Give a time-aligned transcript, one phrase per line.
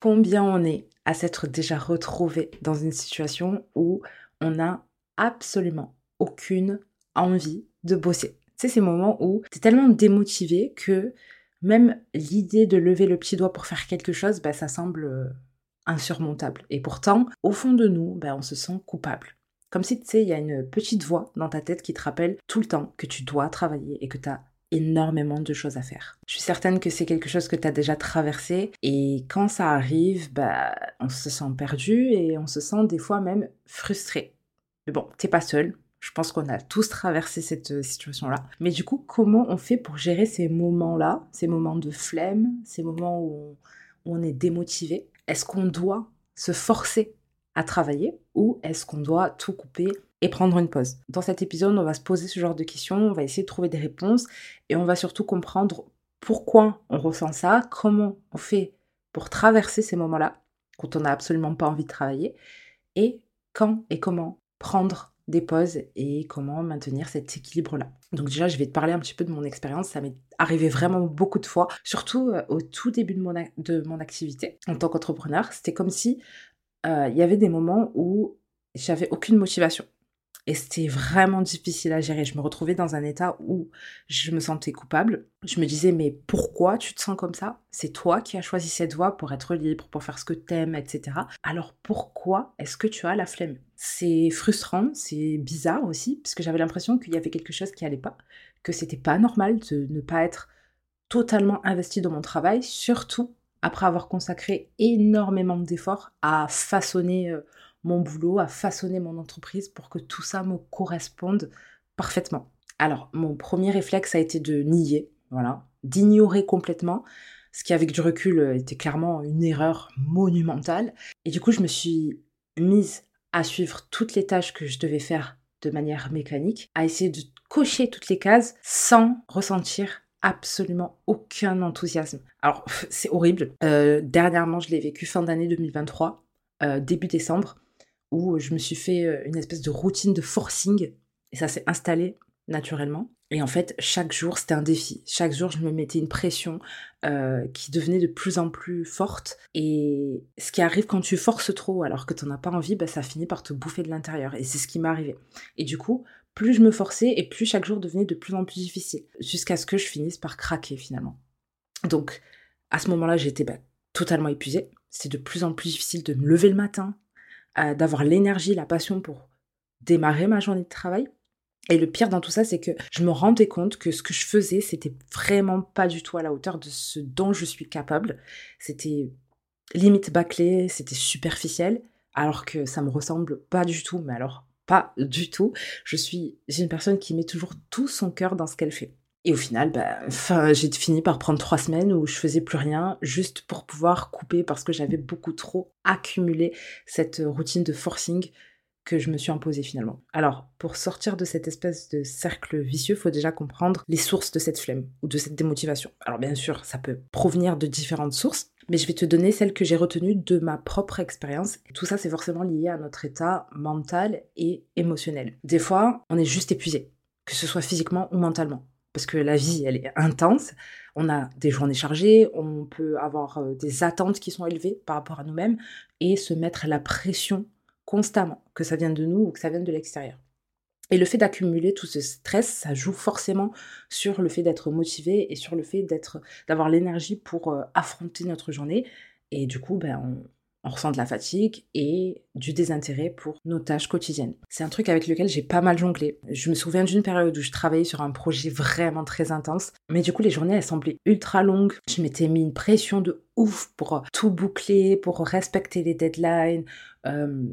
[0.00, 4.02] Combien on est à s'être déjà retrouvé dans une situation où
[4.40, 4.84] on n'a
[5.16, 6.80] absolument aucune
[7.14, 8.38] envie de bosser.
[8.56, 11.14] C'est ces moments où tu es tellement démotivé que
[11.62, 15.24] même l'idée de lever le petit doigt pour faire quelque chose, bah, ça semble euh,
[15.86, 16.62] insurmontable.
[16.70, 19.36] Et pourtant, au fond de nous, bah, on se sent coupable.
[19.70, 22.02] Comme si, tu sais, il y a une petite voix dans ta tête qui te
[22.02, 25.76] rappelle tout le temps que tu dois travailler et que tu as énormément de choses
[25.76, 26.18] à faire.
[26.26, 29.70] Je suis certaine que c'est quelque chose que tu as déjà traversé et quand ça
[29.70, 34.34] arrive, bah, on se sent perdu et on se sent des fois même frustré.
[34.86, 35.76] Mais bon, t'es pas seul.
[36.00, 38.44] Je pense qu'on a tous traversé cette euh, situation-là.
[38.60, 42.84] Mais du coup, comment on fait pour gérer ces moments-là, ces moments de flemme, ces
[42.84, 43.56] moments où
[44.04, 45.08] on est démotivé?
[45.26, 47.14] Est-ce qu'on doit se forcer
[47.56, 49.88] à travailler ou est-ce qu'on doit tout couper
[50.20, 50.96] et prendre une pause.
[51.08, 53.48] Dans cet épisode, on va se poser ce genre de questions, on va essayer de
[53.48, 54.26] trouver des réponses
[54.68, 55.84] et on va surtout comprendre
[56.20, 58.74] pourquoi on ressent ça, comment on fait
[59.12, 60.42] pour traverser ces moments-là
[60.76, 62.34] quand on n'a absolument pas envie de travailler
[62.96, 63.20] et
[63.52, 67.90] quand et comment prendre des pauses et comment maintenir cet équilibre-là.
[68.12, 69.90] Donc déjà, je vais te parler un petit peu de mon expérience.
[69.90, 73.82] Ça m'est arrivé vraiment beaucoup de fois, surtout euh, au tout début de mon, de
[73.86, 75.52] mon activité en tant qu'entrepreneur.
[75.52, 76.22] C'était comme si
[76.86, 78.38] euh, il y avait des moments où
[78.74, 79.84] j'avais aucune motivation.
[80.48, 82.24] Et c'était vraiment difficile à gérer.
[82.24, 83.68] Je me retrouvais dans un état où
[84.06, 85.26] je me sentais coupable.
[85.44, 87.60] Je me disais, mais pourquoi tu te sens comme ça?
[87.70, 90.74] C'est toi qui as choisi cette voie pour être libre, pour faire ce que t'aimes,
[90.74, 91.18] etc.
[91.42, 93.58] Alors pourquoi est-ce que tu as la flemme?
[93.76, 97.84] C'est frustrant, c'est bizarre aussi, parce que j'avais l'impression qu'il y avait quelque chose qui
[97.84, 98.16] allait pas,
[98.62, 100.48] que c'était pas normal de ne pas être
[101.10, 107.42] totalement investi dans mon travail, surtout après avoir consacré énormément d'efforts à façonner euh,
[107.84, 111.50] mon boulot, à façonner mon entreprise pour que tout ça me corresponde
[111.96, 112.50] parfaitement.
[112.78, 117.04] Alors, mon premier réflexe a été de nier, voilà, d'ignorer complètement,
[117.52, 120.94] ce qui avec du recul était clairement une erreur monumentale.
[121.24, 122.20] Et du coup, je me suis
[122.58, 127.10] mise à suivre toutes les tâches que je devais faire de manière mécanique, à essayer
[127.10, 132.20] de cocher toutes les cases sans ressentir absolument aucun enthousiasme.
[132.42, 133.54] Alors, c'est horrible.
[133.64, 136.24] Euh, dernièrement, je l'ai vécu fin d'année 2023,
[136.62, 137.56] euh, début décembre
[138.10, 140.92] où je me suis fait euh, une espèce de routine de forcing
[141.32, 143.12] et ça s'est installé naturellement.
[143.30, 145.02] Et en fait, chaque jour, c'était un défi.
[145.06, 146.60] Chaque jour, je me mettais une pression
[147.04, 149.36] euh, qui devenait de plus en plus forte.
[149.52, 152.74] Et ce qui arrive quand tu forces trop alors que tu n'en as pas envie,
[152.74, 154.34] bah, ça finit par te bouffer de l'intérieur.
[154.34, 155.18] Et c'est ce qui m'est arrivé.
[155.58, 156.04] Et du coup,
[156.34, 159.04] plus je me forçais et plus chaque jour devenait de plus en plus difficile.
[159.20, 161.20] Jusqu'à ce que je finisse par craquer finalement.
[161.86, 162.22] Donc,
[162.70, 163.58] à ce moment-là, j'étais bah,
[163.92, 164.70] totalement épuisée.
[164.88, 166.96] C'était de plus en plus difficile de me lever le matin,
[167.76, 169.28] d'avoir l'énergie, la passion pour
[169.80, 171.08] démarrer ma journée de travail.
[171.70, 174.14] Et le pire dans tout ça, c'est que je me rendais compte que ce que
[174.14, 177.68] je faisais, c'était vraiment pas du tout à la hauteur de ce dont je suis
[177.68, 178.18] capable.
[178.58, 179.12] C'était
[179.74, 181.82] limite bâclé, c'était superficiel,
[182.14, 185.52] alors que ça me ressemble pas du tout, mais alors pas du tout.
[185.84, 188.94] Je suis une personne qui met toujours tout son cœur dans ce qu'elle fait.
[189.24, 189.98] Et au final, bah,
[190.52, 194.42] j'ai fini par prendre trois semaines où je faisais plus rien, juste pour pouvoir couper
[194.42, 196.54] parce que j'avais beaucoup trop accumulé
[196.86, 198.30] cette routine de forcing
[198.88, 200.02] que je me suis imposée finalement.
[200.14, 204.38] Alors, pour sortir de cette espèce de cercle vicieux, faut déjà comprendre les sources de
[204.38, 205.90] cette flemme ou de cette démotivation.
[206.00, 209.52] Alors bien sûr, ça peut provenir de différentes sources, mais je vais te donner celle
[209.52, 211.58] que j'ai retenue de ma propre expérience.
[211.74, 215.36] tout ça, c'est forcément lié à notre état mental et émotionnel.
[215.44, 216.90] Des fois, on est juste épuisé,
[217.26, 220.52] que ce soit physiquement ou mentalement parce que la vie, elle est intense.
[220.96, 225.20] On a des journées chargées, on peut avoir des attentes qui sont élevées par rapport
[225.20, 225.58] à nous-mêmes
[226.00, 227.46] et se mettre la pression
[227.84, 230.18] constamment, que ça vienne de nous ou que ça vienne de l'extérieur.
[230.90, 233.52] Et le fait d'accumuler tout ce stress, ça joue forcément
[233.90, 238.52] sur le fait d'être motivé et sur le fait d'être, d'avoir l'énergie pour affronter notre
[238.52, 238.86] journée.
[239.30, 240.28] Et du coup, ben, on,
[240.64, 244.34] on ressent de la fatigue et du désintérêt pour nos tâches quotidiennes.
[244.48, 246.18] C'est un truc avec lequel j'ai pas mal jonglé.
[246.28, 250.02] Je me souviens d'une période où je travaillais sur un projet vraiment très intense, mais
[250.02, 251.74] du coup les journées elles semblaient ultra longues.
[251.88, 256.64] Je m'étais mis une pression de ouf pour tout boucler, pour respecter les deadlines.
[257.06, 257.44] Euh,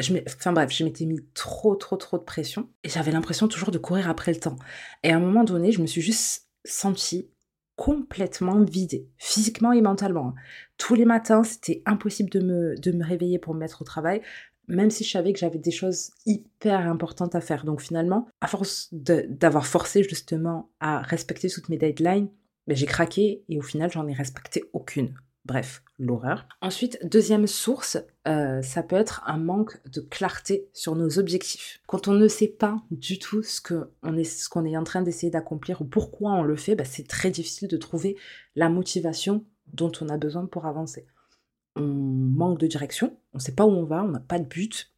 [0.00, 3.70] je enfin bref, je m'étais mis trop trop trop de pression et j'avais l'impression toujours
[3.70, 4.56] de courir après le temps.
[5.02, 7.30] Et à un moment donné, je me suis juste sentie
[7.76, 10.28] complètement vidée, physiquement et mentalement.
[10.28, 10.34] Hein.
[10.78, 14.22] Tous les matins, c'était impossible de me, de me réveiller pour me mettre au travail,
[14.68, 17.64] même si je savais que j'avais des choses hyper importantes à faire.
[17.64, 22.28] Donc finalement, à force d'avoir forcé justement à respecter toutes mes deadlines,
[22.66, 25.14] ben, j'ai craqué et au final, j'en ai respecté aucune.
[25.44, 26.48] Bref, l'horreur.
[26.62, 31.80] Ensuite, deuxième source, euh, ça peut être un manque de clarté sur nos objectifs.
[31.86, 35.82] Quand on ne sait pas du tout ce qu'on est, est en train d'essayer d'accomplir
[35.82, 38.16] ou pourquoi on le fait, bah, c'est très difficile de trouver
[38.56, 41.06] la motivation dont on a besoin pour avancer.
[41.76, 44.46] on manque de direction, on ne sait pas où on va, on n'a pas de
[44.46, 44.92] but.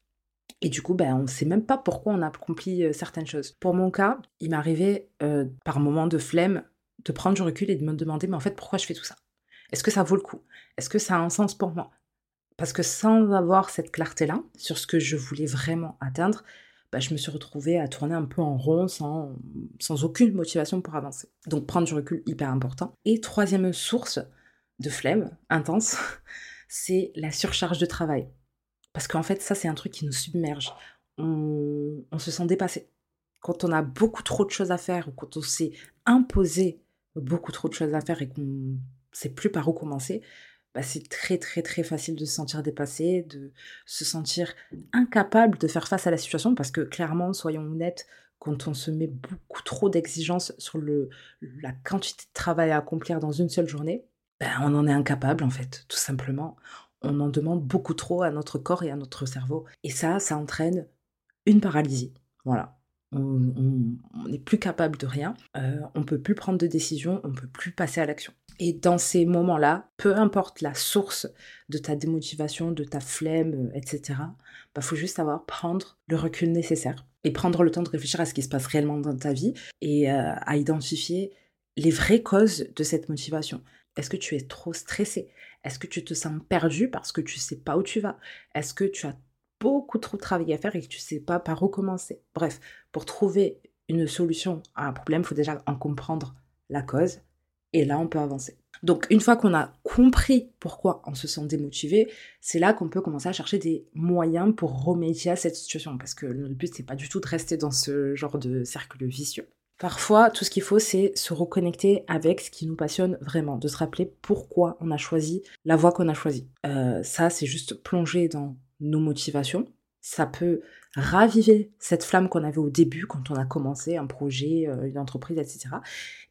[0.62, 3.26] Et du coup, ben, on ne sait même pas pourquoi on a accompli euh, certaines
[3.26, 3.56] choses.
[3.60, 6.62] Pour mon cas, il m'arrivait euh, par moment de flemme
[7.04, 9.04] de prendre du recul et de me demander, mais en fait, pourquoi je fais tout
[9.04, 9.16] ça?
[9.72, 10.42] Est-ce que ça vaut le coup?
[10.76, 11.90] Est-ce que ça a un sens pour moi?
[12.56, 16.42] Parce que sans avoir cette clarté-là sur ce que je voulais vraiment atteindre,
[16.92, 19.34] ben, je me suis retrouvée à tourner un peu en rond sans,
[20.04, 21.28] aucune motivation pour avancer.
[21.46, 22.94] Donc prendre du recul, hyper important.
[23.04, 24.20] Et troisième source
[24.78, 25.96] de flemme intense,
[26.68, 28.28] c'est la surcharge de travail.
[28.92, 30.72] Parce qu'en fait, ça, c'est un truc qui nous submerge.
[31.18, 32.88] On, se sent dépassé.
[33.40, 35.72] Quand on a beaucoup trop de choses à faire ou quand on s'est
[36.06, 36.82] imposé
[37.14, 38.78] beaucoup trop de choses à faire et qu'on
[39.16, 40.22] sait plus par où commencer,
[40.74, 43.52] bah, c'est très très très facile de se sentir dépassé, de
[43.86, 44.52] se sentir
[44.92, 48.06] incapable de faire face à la situation parce que clairement, soyons honnêtes,
[48.38, 51.08] quand on se met beaucoup trop d'exigences sur le,
[51.40, 54.04] la quantité de travail à accomplir dans une seule journée,
[54.38, 56.56] ben, on en est incapable en fait, tout simplement.
[57.00, 59.64] On en demande beaucoup trop à notre corps et à notre cerveau.
[59.82, 60.86] Et ça, ça entraîne
[61.46, 62.12] une paralysie.
[62.44, 62.78] Voilà.
[63.12, 67.28] On n'est plus capable de rien, euh, on ne peut plus prendre de décision, on
[67.28, 68.34] ne peut plus passer à l'action.
[68.58, 71.26] Et dans ces moments-là, peu importe la source
[71.68, 74.24] de ta démotivation, de ta flemme, etc., il
[74.74, 78.26] bah, faut juste savoir prendre le recul nécessaire et prendre le temps de réfléchir à
[78.26, 81.32] ce qui se passe réellement dans ta vie et euh, à identifier
[81.76, 83.62] les vraies causes de cette motivation.
[83.96, 85.28] Est-ce que tu es trop stressé?
[85.64, 88.18] Est-ce que tu te sens perdu parce que tu sais pas où tu vas?
[88.54, 89.16] Est-ce que tu as
[89.60, 92.22] beaucoup trop de travail à faire et que tu ne sais pas par où commencer?
[92.34, 92.60] Bref,
[92.92, 96.34] pour trouver une solution à un problème, il faut déjà en comprendre
[96.68, 97.20] la cause
[97.76, 98.56] et là, on peut avancer.
[98.82, 103.02] Donc, une fois qu'on a compris pourquoi on se sent démotivé, c'est là qu'on peut
[103.02, 105.98] commencer à chercher des moyens pour remédier à cette situation.
[105.98, 109.04] Parce que le but, c'est pas du tout de rester dans ce genre de cercle
[109.04, 109.48] vicieux.
[109.78, 113.68] Parfois, tout ce qu'il faut, c'est se reconnecter avec ce qui nous passionne vraiment, de
[113.68, 116.48] se rappeler pourquoi on a choisi la voie qu'on a choisie.
[116.64, 119.66] Euh, ça, c'est juste plonger dans nos motivations.
[120.00, 120.62] Ça peut
[120.96, 124.98] raviver cette flamme qu'on avait au début quand on a commencé un projet, euh, une
[124.98, 125.76] entreprise, etc.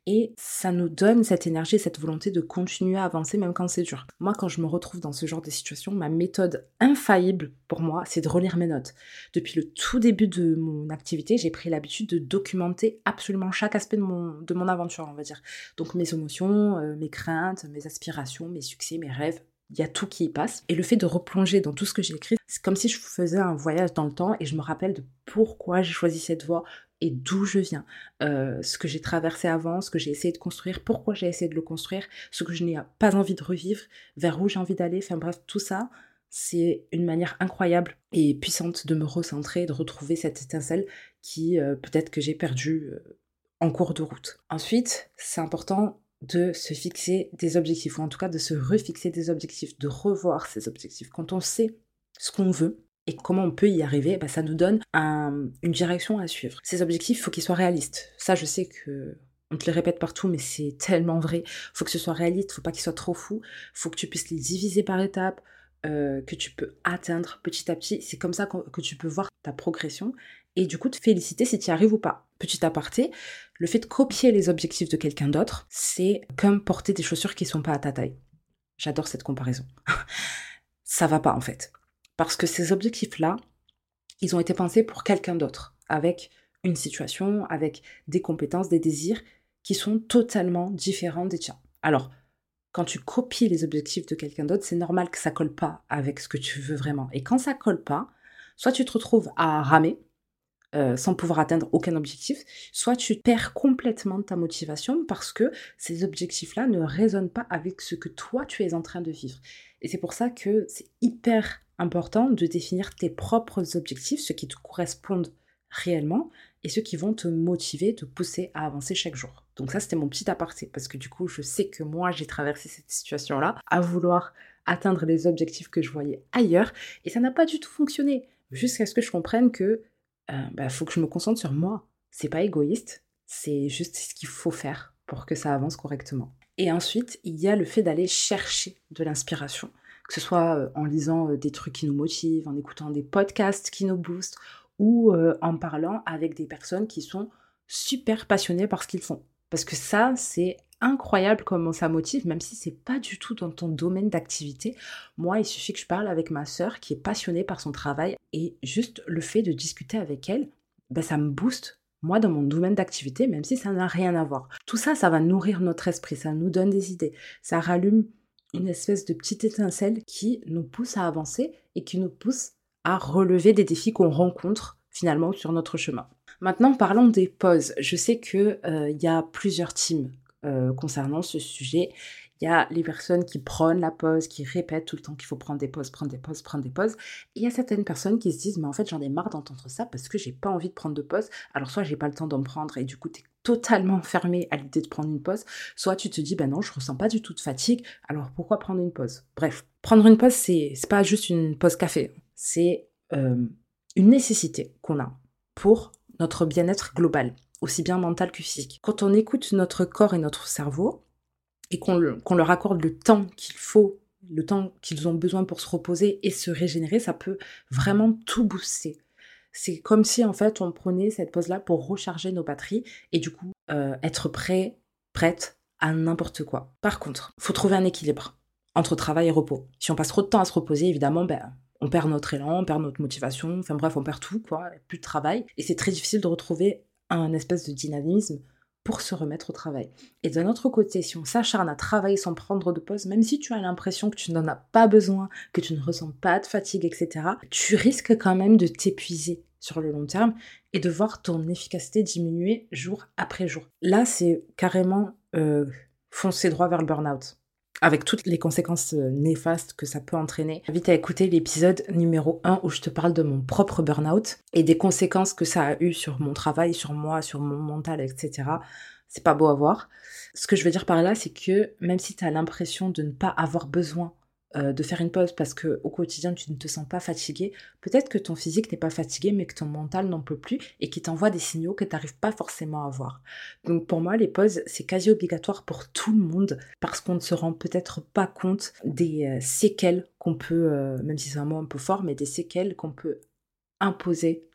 [0.07, 3.83] Et ça nous donne cette énergie, cette volonté de continuer à avancer même quand c'est
[3.83, 4.05] dur.
[4.19, 8.03] Moi, quand je me retrouve dans ce genre de situation, ma méthode infaillible pour moi,
[8.05, 8.93] c'est de relire mes notes.
[9.33, 13.97] Depuis le tout début de mon activité, j'ai pris l'habitude de documenter absolument chaque aspect
[13.97, 15.41] de mon, de mon aventure, on va dire.
[15.77, 19.87] Donc mes émotions, euh, mes craintes, mes aspirations, mes succès, mes rêves, il y a
[19.87, 20.63] tout qui y passe.
[20.69, 22.99] Et le fait de replonger dans tout ce que j'ai écrit, c'est comme si je
[22.99, 26.45] faisais un voyage dans le temps et je me rappelle de pourquoi j'ai choisi cette
[26.45, 26.63] voie
[27.01, 27.85] et d'où je viens,
[28.23, 31.49] euh, ce que j'ai traversé avant, ce que j'ai essayé de construire, pourquoi j'ai essayé
[31.49, 33.81] de le construire, ce que je n'ai pas envie de revivre,
[34.15, 35.89] vers où j'ai envie d'aller, enfin bref, tout ça,
[36.29, 40.85] c'est une manière incroyable et puissante de me recentrer, de retrouver cette étincelle
[41.21, 43.19] qui euh, peut-être que j'ai perdue euh,
[43.59, 44.37] en cours de route.
[44.49, 49.09] Ensuite, c'est important de se fixer des objectifs, ou en tout cas de se refixer
[49.09, 51.09] des objectifs, de revoir ces objectifs.
[51.09, 51.75] Quand on sait
[52.17, 56.19] ce qu'on veut et comment on peut y arriver, bah, ça nous donne une direction
[56.19, 56.59] à suivre.
[56.63, 58.13] Ces objectifs, il faut qu'ils soient réalistes.
[58.17, 59.17] Ça, je sais que
[59.51, 61.43] on te les répète partout, mais c'est tellement vrai.
[61.73, 63.41] Faut que ce soit réaliste, faut pas qu'ils soient trop fous.
[63.43, 65.41] Il faut que tu puisses les diviser par étapes,
[65.85, 68.01] euh, que tu peux atteindre petit à petit.
[68.01, 70.13] C'est comme ça que tu peux voir ta progression
[70.55, 72.27] et du coup te féliciter si tu y arrives ou pas.
[72.39, 73.11] Petit aparté,
[73.59, 77.45] le fait de copier les objectifs de quelqu'un d'autre, c'est comme porter des chaussures qui
[77.45, 78.17] sont pas à ta taille.
[78.77, 79.65] J'adore cette comparaison.
[80.83, 81.71] ça va pas en fait.
[82.17, 83.37] Parce que ces objectifs-là,
[84.21, 86.29] ils ont été pensés pour quelqu'un d'autre, avec
[86.63, 89.21] une situation, avec des compétences, des désirs
[89.63, 91.59] qui sont totalement différents des tiens.
[91.81, 92.11] Alors,
[92.75, 96.19] quand tu copies les objectifs de quelqu'un d'autre, c'est normal que ça colle pas avec
[96.19, 97.07] ce que tu veux vraiment.
[97.13, 98.09] Et quand ça colle pas,
[98.57, 99.97] soit tu te retrouves à ramer,
[100.75, 102.37] euh, sans pouvoir atteindre aucun objectif,
[102.73, 107.95] soit tu perds complètement ta motivation parce que ces objectifs-là ne résonnent pas avec ce
[107.95, 109.39] que toi tu es en train de vivre.
[109.81, 114.49] Et c'est pour ça que c'est hyper important de définir tes propres objectifs, ceux qui
[114.49, 115.31] te correspondent
[115.75, 116.29] réellement
[116.63, 119.43] et ceux qui vont te motiver, te pousser à avancer chaque jour.
[119.55, 122.25] Donc ça, c'était mon petit aparté, parce que du coup, je sais que moi, j'ai
[122.25, 124.33] traversé cette situation-là à vouloir
[124.65, 128.85] atteindre les objectifs que je voyais ailleurs, et ça n'a pas du tout fonctionné, jusqu'à
[128.85, 129.83] ce que je comprenne que
[130.27, 131.87] il euh, bah, faut que je me concentre sur moi.
[132.09, 136.33] C'est pas égoïste, c'est juste ce qu'il faut faire pour que ça avance correctement.
[136.57, 139.69] Et ensuite, il y a le fait d'aller chercher de l'inspiration,
[140.07, 143.03] que ce soit euh, en lisant euh, des trucs qui nous motivent, en écoutant des
[143.03, 144.37] podcasts qui nous boostent,
[144.79, 147.29] ou en parlant avec des personnes qui sont
[147.67, 149.23] super passionnées par ce qu'ils font.
[149.49, 153.49] Parce que ça, c'est incroyable comment ça motive, même si c'est pas du tout dans
[153.49, 154.75] ton domaine d'activité.
[155.17, 158.17] Moi, il suffit que je parle avec ma sœur qui est passionnée par son travail
[158.33, 160.49] et juste le fait de discuter avec elle,
[160.89, 164.23] ben, ça me booste moi dans mon domaine d'activité, même si ça n'a rien à
[164.23, 164.47] voir.
[164.67, 168.05] Tout ça, ça va nourrir notre esprit, ça nous donne des idées, ça rallume
[168.53, 172.51] une espèce de petite étincelle qui nous pousse à avancer et qui nous pousse
[172.85, 176.07] à relever des défis qu'on rencontre finalement sur notre chemin.
[176.39, 177.73] Maintenant, parlons des pauses.
[177.79, 180.11] Je sais qu'il euh, y a plusieurs teams
[180.45, 181.89] euh, concernant ce sujet.
[182.41, 185.25] Il y a les personnes qui prennent la pause, qui répètent tout le temps qu'il
[185.25, 186.95] faut prendre des pauses, prendre des pauses, prendre des pauses.
[187.35, 189.67] Il y a certaines personnes qui se disent, mais en fait, j'en ai marre d'entendre
[189.67, 191.29] ça parce que j'ai pas envie de prendre de pause.
[191.53, 194.47] Alors, soit j'ai pas le temps d'en prendre et du coup, tu es totalement fermé
[194.51, 195.45] à l'idée de prendre une pause,
[195.77, 198.59] soit tu te dis, ben non, je ressens pas du tout de fatigue, alors pourquoi
[198.59, 199.23] prendre une pause?
[199.37, 203.47] Bref, prendre une pause, c'est pas juste une pause café, c'est euh,
[203.95, 205.17] une nécessité qu'on a
[205.55, 208.79] pour notre bien-être global, aussi bien mental que physique.
[208.81, 211.05] Quand on écoute notre corps et notre cerveau,
[211.71, 213.99] et qu'on leur accorde le temps qu'il faut,
[214.29, 217.37] le temps qu'ils ont besoin pour se reposer et se régénérer, ça peut
[217.71, 218.97] vraiment tout booster.
[219.51, 223.31] C'est comme si en fait on prenait cette pause-là pour recharger nos batteries et du
[223.31, 224.77] coup euh, être prêt,
[225.13, 226.75] prête à n'importe quoi.
[226.81, 228.37] Par contre, faut trouver un équilibre
[228.75, 229.67] entre travail et repos.
[229.79, 231.53] Si on passe trop de temps à se reposer, évidemment, ben,
[231.85, 234.97] on perd notre élan, on perd notre motivation, enfin bref, on perd tout, quoi, plus
[234.97, 235.45] de travail.
[235.57, 238.39] Et c'est très difficile de retrouver un espèce de dynamisme
[238.83, 239.91] pour se remettre au travail.
[240.23, 243.39] Et d'un autre côté, si on s'acharne à travailler sans prendre de pause, même si
[243.39, 246.45] tu as l'impression que tu n'en as pas besoin, que tu ne ressens pas de
[246.47, 250.33] fatigue, etc., tu risques quand même de t'épuiser sur le long terme
[250.73, 253.63] et de voir ton efficacité diminuer jour après jour.
[253.81, 255.65] Là, c'est carrément euh,
[256.09, 257.37] foncer droit vers le burn-out
[257.81, 260.63] avec toutes les conséquences euh, néfastes que ça peut entraîner.
[260.65, 264.63] J'invite à écouter l'épisode numéro 1 où je te parle de mon propre burn-out et
[264.63, 268.43] des conséquences que ça a eu sur mon travail, sur moi, sur mon mental, etc.
[269.07, 269.89] C'est pas beau à voir.
[270.33, 273.01] Ce que je veux dire par là, c'est que même si tu as l'impression de
[273.01, 274.13] ne pas avoir besoin
[274.55, 277.53] euh, de faire une pause parce que au quotidien tu ne te sens pas fatigué,
[277.81, 280.89] peut-être que ton physique n'est pas fatigué mais que ton mental n'en peut plus et
[280.89, 283.21] qui t'envoie des signaux que tu n'arrives pas forcément à voir.
[283.65, 287.19] Donc pour moi les pauses c'est quasi obligatoire pour tout le monde parce qu'on ne
[287.19, 291.45] se rend peut-être pas compte des euh, séquelles qu'on peut, euh, même si c'est un
[291.45, 293.19] mot un peu fort, mais des séquelles qu'on peut
[293.79, 294.47] imposer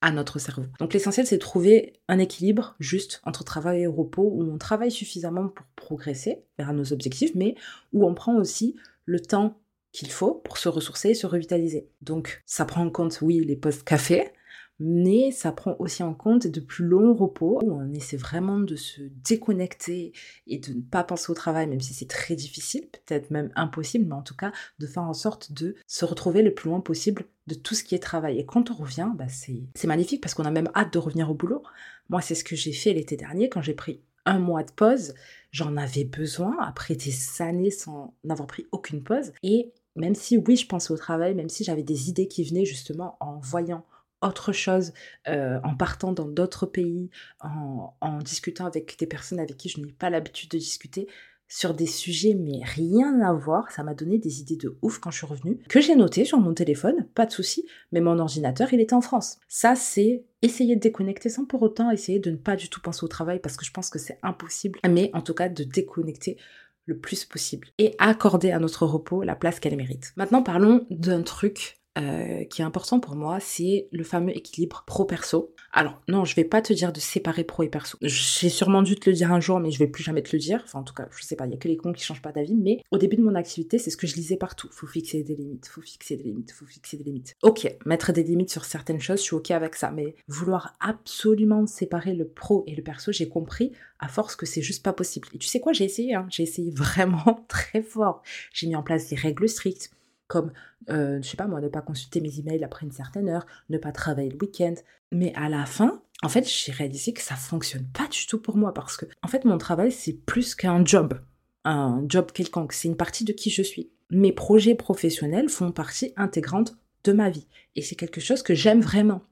[0.00, 0.66] à notre cerveau.
[0.78, 4.92] Donc l'essentiel, c'est de trouver un équilibre juste entre travail et repos, où on travaille
[4.92, 7.56] suffisamment pour progresser vers nos objectifs, mais
[7.92, 8.76] où on prend aussi
[9.08, 9.58] le temps
[9.90, 11.88] qu'il faut pour se ressourcer et se revitaliser.
[12.02, 14.32] Donc ça prend en compte, oui, les postes café,
[14.78, 18.76] mais ça prend aussi en compte de plus longs repos où on essaie vraiment de
[18.76, 20.12] se déconnecter
[20.46, 24.04] et de ne pas penser au travail, même si c'est très difficile, peut-être même impossible,
[24.06, 27.24] mais en tout cas de faire en sorte de se retrouver le plus loin possible
[27.46, 28.38] de tout ce qui est travail.
[28.38, 31.34] Et quand on revient, bah c'est magnifique parce qu'on a même hâte de revenir au
[31.34, 31.62] boulot.
[32.10, 35.14] Moi, c'est ce que j'ai fait l'été dernier quand j'ai pris un mois de pause.
[35.50, 39.32] J'en avais besoin après des années sans n'avoir pris aucune pause.
[39.42, 42.66] Et même si oui, je pensais au travail, même si j'avais des idées qui venaient
[42.66, 43.84] justement en voyant
[44.20, 44.92] autre chose,
[45.28, 47.08] euh, en partant dans d'autres pays,
[47.40, 51.06] en, en, discutant avec des personnes avec qui je n'ai pas l'habitude de discuter,
[51.48, 53.70] sur des sujets mais rien à voir.
[53.70, 56.38] Ça m'a donné des idées de ouf quand je suis revenue, que j'ai noté sur
[56.38, 59.38] mon téléphone, pas de souci, mais mon ordinateur, il était en France.
[59.48, 63.04] Ça, c'est essayer de déconnecter sans pour autant essayer de ne pas du tout penser
[63.04, 66.36] au travail parce que je pense que c'est impossible, mais en tout cas de déconnecter
[66.84, 70.12] le plus possible et accorder à notre repos la place qu'elle mérite.
[70.16, 75.54] Maintenant, parlons d'un truc euh, qui est important pour moi, c'est le fameux équilibre pro-perso.
[75.72, 77.98] Alors non, je vais pas te dire de séparer pro et perso.
[78.02, 80.38] J'ai sûrement dû te le dire un jour, mais je vais plus jamais te le
[80.38, 80.62] dire.
[80.64, 82.22] Enfin, en tout cas, je sais pas, il y a que les cons qui changent
[82.22, 82.54] pas d'avis.
[82.54, 84.68] Mais au début de mon activité, c'est ce que je lisais partout.
[84.70, 87.34] Faut fixer des limites, faut fixer des limites, faut fixer des limites.
[87.42, 89.90] Ok, mettre des limites sur certaines choses, je suis ok avec ça.
[89.90, 94.62] Mais vouloir absolument séparer le pro et le perso, j'ai compris à force que c'est
[94.62, 95.28] juste pas possible.
[95.34, 96.14] Et tu sais quoi, j'ai essayé.
[96.14, 96.26] Hein.
[96.30, 98.22] J'ai essayé vraiment très fort.
[98.52, 99.90] J'ai mis en place des règles strictes
[100.28, 100.52] comme,
[100.90, 103.78] euh, je sais pas moi, ne pas consulter mes emails après une certaine heure, ne
[103.78, 104.74] pas travailler le week-end.
[105.10, 108.56] Mais à la fin, en fait, j'ai réalisé que ça fonctionne pas du tout pour
[108.56, 111.18] moi parce que, en fait, mon travail, c'est plus qu'un job,
[111.64, 113.90] un job quelconque, c'est une partie de qui je suis.
[114.10, 118.80] Mes projets professionnels font partie intégrante de ma vie et c'est quelque chose que j'aime
[118.80, 119.22] vraiment.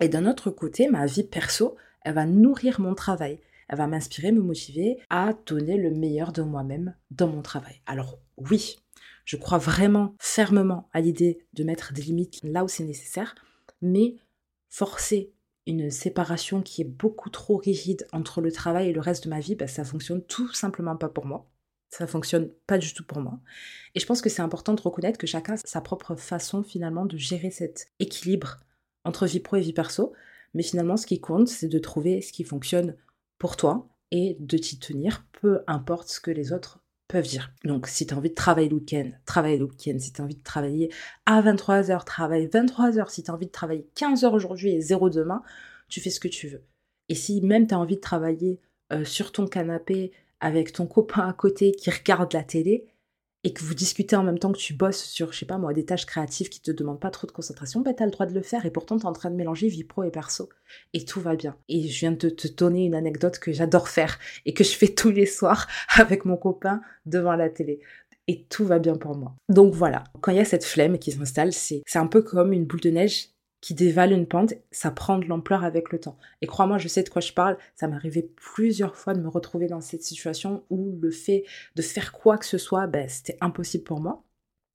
[0.00, 3.40] Et d'un autre côté, ma vie perso, elle va nourrir mon travail.
[3.68, 7.80] Elle va m'inspirer, me motiver à donner le meilleur de moi-même dans mon travail.
[7.86, 8.76] Alors oui,
[9.24, 13.34] je crois vraiment fermement à l'idée de mettre des limites là où c'est nécessaire,
[13.80, 14.16] mais
[14.68, 15.32] forcer
[15.66, 19.40] une séparation qui est beaucoup trop rigide entre le travail et le reste de ma
[19.40, 21.50] vie, bah, ça fonctionne tout simplement pas pour moi.
[21.90, 23.38] Ça fonctionne pas du tout pour moi.
[23.94, 27.06] Et je pense que c'est important de reconnaître que chacun a sa propre façon finalement
[27.06, 28.58] de gérer cet équilibre
[29.04, 30.12] entre vie pro et vie perso.
[30.54, 32.96] Mais finalement, ce qui compte, c'est de trouver ce qui fonctionne
[33.38, 37.52] pour toi et de t'y tenir, peu importe ce que les autres peuvent dire.
[37.64, 39.98] Donc, si tu envie de travailler le week-end, travaille le week-end.
[39.98, 40.92] Si tu envie de travailler
[41.26, 43.10] à 23h, travaille 23h.
[43.10, 45.42] Si tu envie de travailler 15h aujourd'hui et 0 demain,
[45.88, 46.62] tu fais ce que tu veux.
[47.08, 48.60] Et si même tu as envie de travailler
[48.92, 52.86] euh, sur ton canapé avec ton copain à côté qui regarde la télé,
[53.44, 55.74] et que vous discutez en même temps que tu bosses sur, je sais pas moi,
[55.74, 58.34] des tâches créatives qui te demandent pas trop de concentration, ben t'as le droit de
[58.34, 60.48] le faire et pourtant t'es en train de mélanger vie pro et perso
[60.94, 61.54] et tout va bien.
[61.68, 64.88] Et je viens de te donner une anecdote que j'adore faire et que je fais
[64.88, 67.80] tous les soirs avec mon copain devant la télé
[68.26, 69.34] et tout va bien pour moi.
[69.48, 72.64] Donc voilà, quand il y a cette flemme qui s'installe, c'est un peu comme une
[72.64, 73.28] boule de neige
[73.64, 76.18] qui dévale une pente, ça prend de l'ampleur avec le temps.
[76.42, 79.28] Et crois-moi, je sais de quoi je parle, ça m'est arrivé plusieurs fois de me
[79.28, 81.44] retrouver dans cette situation où le fait
[81.74, 84.22] de faire quoi que ce soit, ben, c'était impossible pour moi.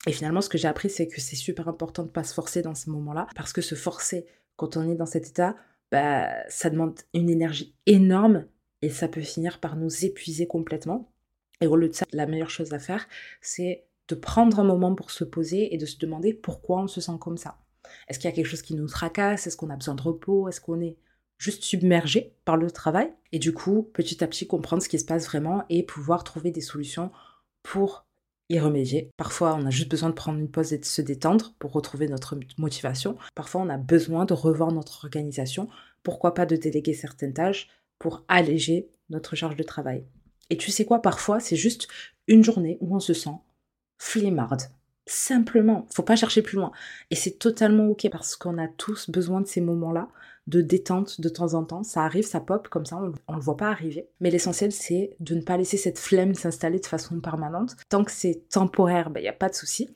[0.07, 2.33] Et finalement, ce que j'ai appris, c'est que c'est super important de ne pas se
[2.33, 5.55] forcer dans ces moments-là, parce que se forcer quand on est dans cet état,
[5.91, 8.47] ben, ça demande une énergie énorme
[8.81, 11.11] et ça peut finir par nous épuiser complètement.
[11.61, 13.07] Et au lieu de ça, la meilleure chose à faire,
[13.39, 17.01] c'est de prendre un moment pour se poser et de se demander pourquoi on se
[17.01, 17.59] sent comme ça.
[18.07, 19.47] Est-ce qu'il y a quelque chose qui nous tracasse?
[19.47, 20.47] Est-ce qu'on a besoin de repos?
[20.47, 20.97] Est-ce qu'on est
[21.37, 23.13] juste submergé par le travail?
[23.31, 26.51] Et du coup, petit à petit, comprendre ce qui se passe vraiment et pouvoir trouver
[26.51, 27.11] des solutions
[27.63, 28.05] pour
[28.49, 29.11] y remédier.
[29.15, 32.07] Parfois, on a juste besoin de prendre une pause et de se détendre pour retrouver
[32.07, 33.17] notre motivation.
[33.35, 35.69] Parfois, on a besoin de revoir notre organisation.
[36.03, 37.69] Pourquoi pas de déléguer certaines tâches
[37.99, 40.03] pour alléger notre charge de travail?
[40.49, 41.87] Et tu sais quoi, parfois, c'est juste
[42.27, 43.35] une journée où on se sent
[43.99, 44.63] flemmarde.
[45.11, 46.71] Simplement, faut pas chercher plus loin.
[47.09, 50.07] Et c'est totalement ok parce qu'on a tous besoin de ces moments-là
[50.45, 51.81] de détente de temps en temps.
[51.81, 54.07] Ça arrive, ça pop comme ça, on, ne le voit pas arriver.
[54.19, 57.75] Mais l'essentiel, c'est de ne pas laisser cette flemme s'installer de façon permanente.
[57.89, 59.89] Tant que c'est temporaire, il ben, n'y a pas de souci.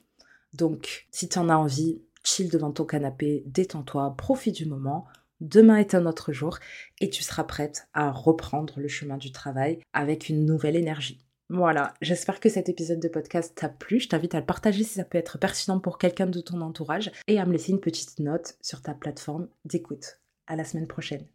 [0.52, 5.06] Donc, si tu en as envie, chill devant ton canapé, détends-toi, profite du moment.
[5.40, 6.58] Demain est un autre jour
[7.00, 11.23] et tu seras prête à reprendre le chemin du travail avec une nouvelle énergie.
[11.50, 14.00] Voilà, j'espère que cet épisode de podcast t'a plu.
[14.00, 17.12] Je t'invite à le partager si ça peut être pertinent pour quelqu'un de ton entourage
[17.28, 20.20] et à me laisser une petite note sur ta plateforme d'écoute.
[20.46, 21.26] À la semaine prochaine.